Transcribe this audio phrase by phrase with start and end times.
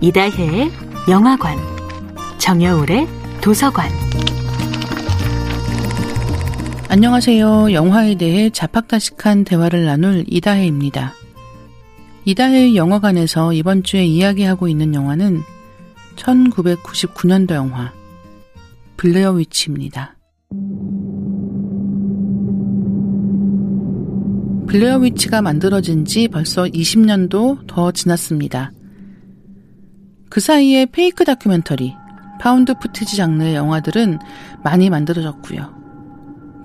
[0.00, 0.70] 이다혜의
[1.10, 1.58] 영화관,
[2.38, 3.08] 정여울의
[3.40, 3.90] 도서관.
[6.88, 7.72] 안녕하세요.
[7.72, 11.14] 영화에 대해 자팍다식한 대화를 나눌 이다혜입니다.
[12.26, 15.40] 이다혜의 영화관에서 이번 주에 이야기하고 있는 영화는
[16.14, 17.92] 1999년도 영화
[18.96, 20.16] 블레어 위치입니다.
[24.68, 28.70] 블레어 위치가 만들어진 지 벌써 20년도 더 지났습니다.
[30.28, 31.94] 그 사이에 fake 다큐멘터리,
[32.40, 34.18] found footage 장르의 영화들은
[34.62, 35.76] 많이 만들어졌고요.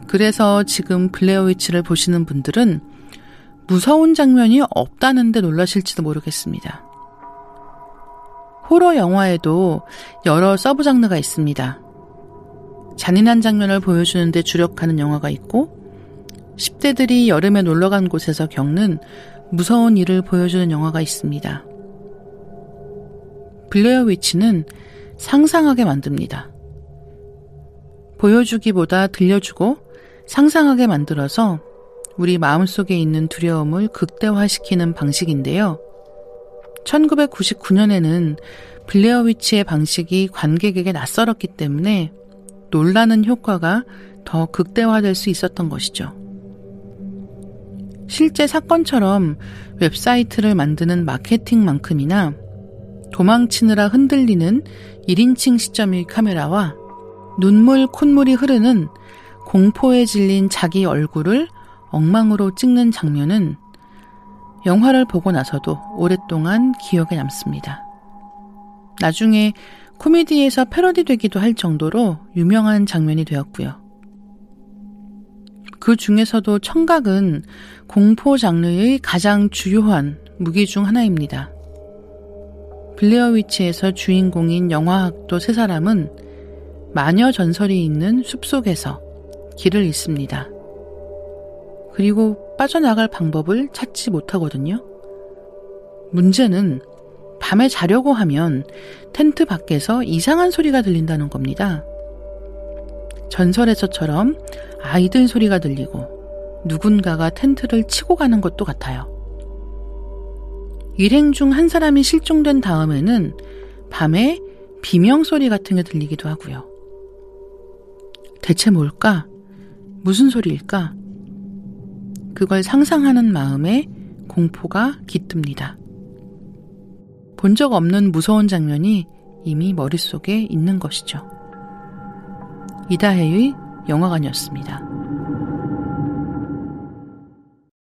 [0.07, 2.81] 그래서 지금 블레어 위치를 보시는 분들은
[3.67, 6.83] 무서운 장면이 없다는데 놀라실지도 모르겠습니다.
[8.69, 9.81] 호러 영화에도
[10.25, 11.79] 여러 sub 장르가 있습니다.
[12.97, 15.81] 잔인한 장면을 보여주는데 주력하는 영화가 있고,
[16.57, 18.99] 10대들이 여름에 놀러 간 곳에서 겪는
[19.51, 21.63] 무서운 일을 보여주는 영화가 있습니다.
[23.73, 24.65] 블레어 위치는
[25.17, 26.51] 상상하게 만듭니다.
[28.19, 29.77] 보여주기보다 들려주고
[30.27, 31.59] 상상하게 만들어서
[32.15, 35.79] 우리 마음속에 있는 두려움을 극대화시키는 방식인데요.
[36.85, 38.37] 1999년에는
[38.85, 42.11] 블레어 위치의 방식이 관객에게 낯설었기 때문에
[42.69, 43.85] 놀라는 효과가
[44.23, 46.13] 더 극대화될 수 있었던 것이죠.
[48.07, 49.39] 실제 사건처럼
[49.79, 52.42] 웹사이트를 만드는 마케팅만큼이나
[53.13, 54.63] 도망치느라 흔들리는
[55.07, 56.75] 1인칭 시점의 카메라와
[57.39, 58.89] 눈물, 콧물이 흐르는
[59.45, 61.47] 공포에 질린 자기 얼굴을
[61.91, 63.55] 엉망으로 찍는 장면은
[64.65, 67.83] 영화를 보고 나서도 오랫동안 기억에 남습니다.
[68.99, 69.53] 나중에
[69.99, 73.81] 코미디에서 패러디 되기도 할 정도로 유명한 장면이 되었고요.
[75.79, 77.43] 그 중에서도 청각은
[77.87, 81.52] 공포 장르의 가장 주요한 무기 중 하나입니다.
[82.97, 86.11] 블레어 위치에서 주인공인 영화학도 세 사람은
[86.93, 89.01] 마녀 전설이 있는 숲속에서
[89.57, 90.49] 길을 잃습니다.
[91.93, 94.83] 그리고 빠져나갈 방법을 찾지 못하거든요.
[96.11, 96.81] 문제는
[97.39, 98.63] 밤에 자려고 하면
[99.11, 101.83] 텐트 밖에서 이상한 소리가 들린다는 겁니다.
[103.29, 104.37] 전설에서처럼
[104.81, 109.12] 아이들 소리가 들리고 누군가가 텐트를 치고 가는 것도 같아요.
[110.97, 113.33] 일행 중 한 사람이 실종된 다음에는
[113.89, 114.39] 밤에
[114.81, 116.65] 비명 소리 같은 게 들리기도 하고요.
[118.41, 119.25] 대체 뭘까?
[120.01, 120.93] 무슨 소리일까?
[122.33, 123.87] 그걸 상상하는 마음에
[124.27, 125.77] 공포가 깃듭니다.
[127.37, 129.05] 본 적 없는 무서운 장면이
[129.43, 131.27] 이미 머릿속에 있는 것이죠.
[132.89, 133.53] 이다혜의
[133.89, 134.92] 영화관이었습니다.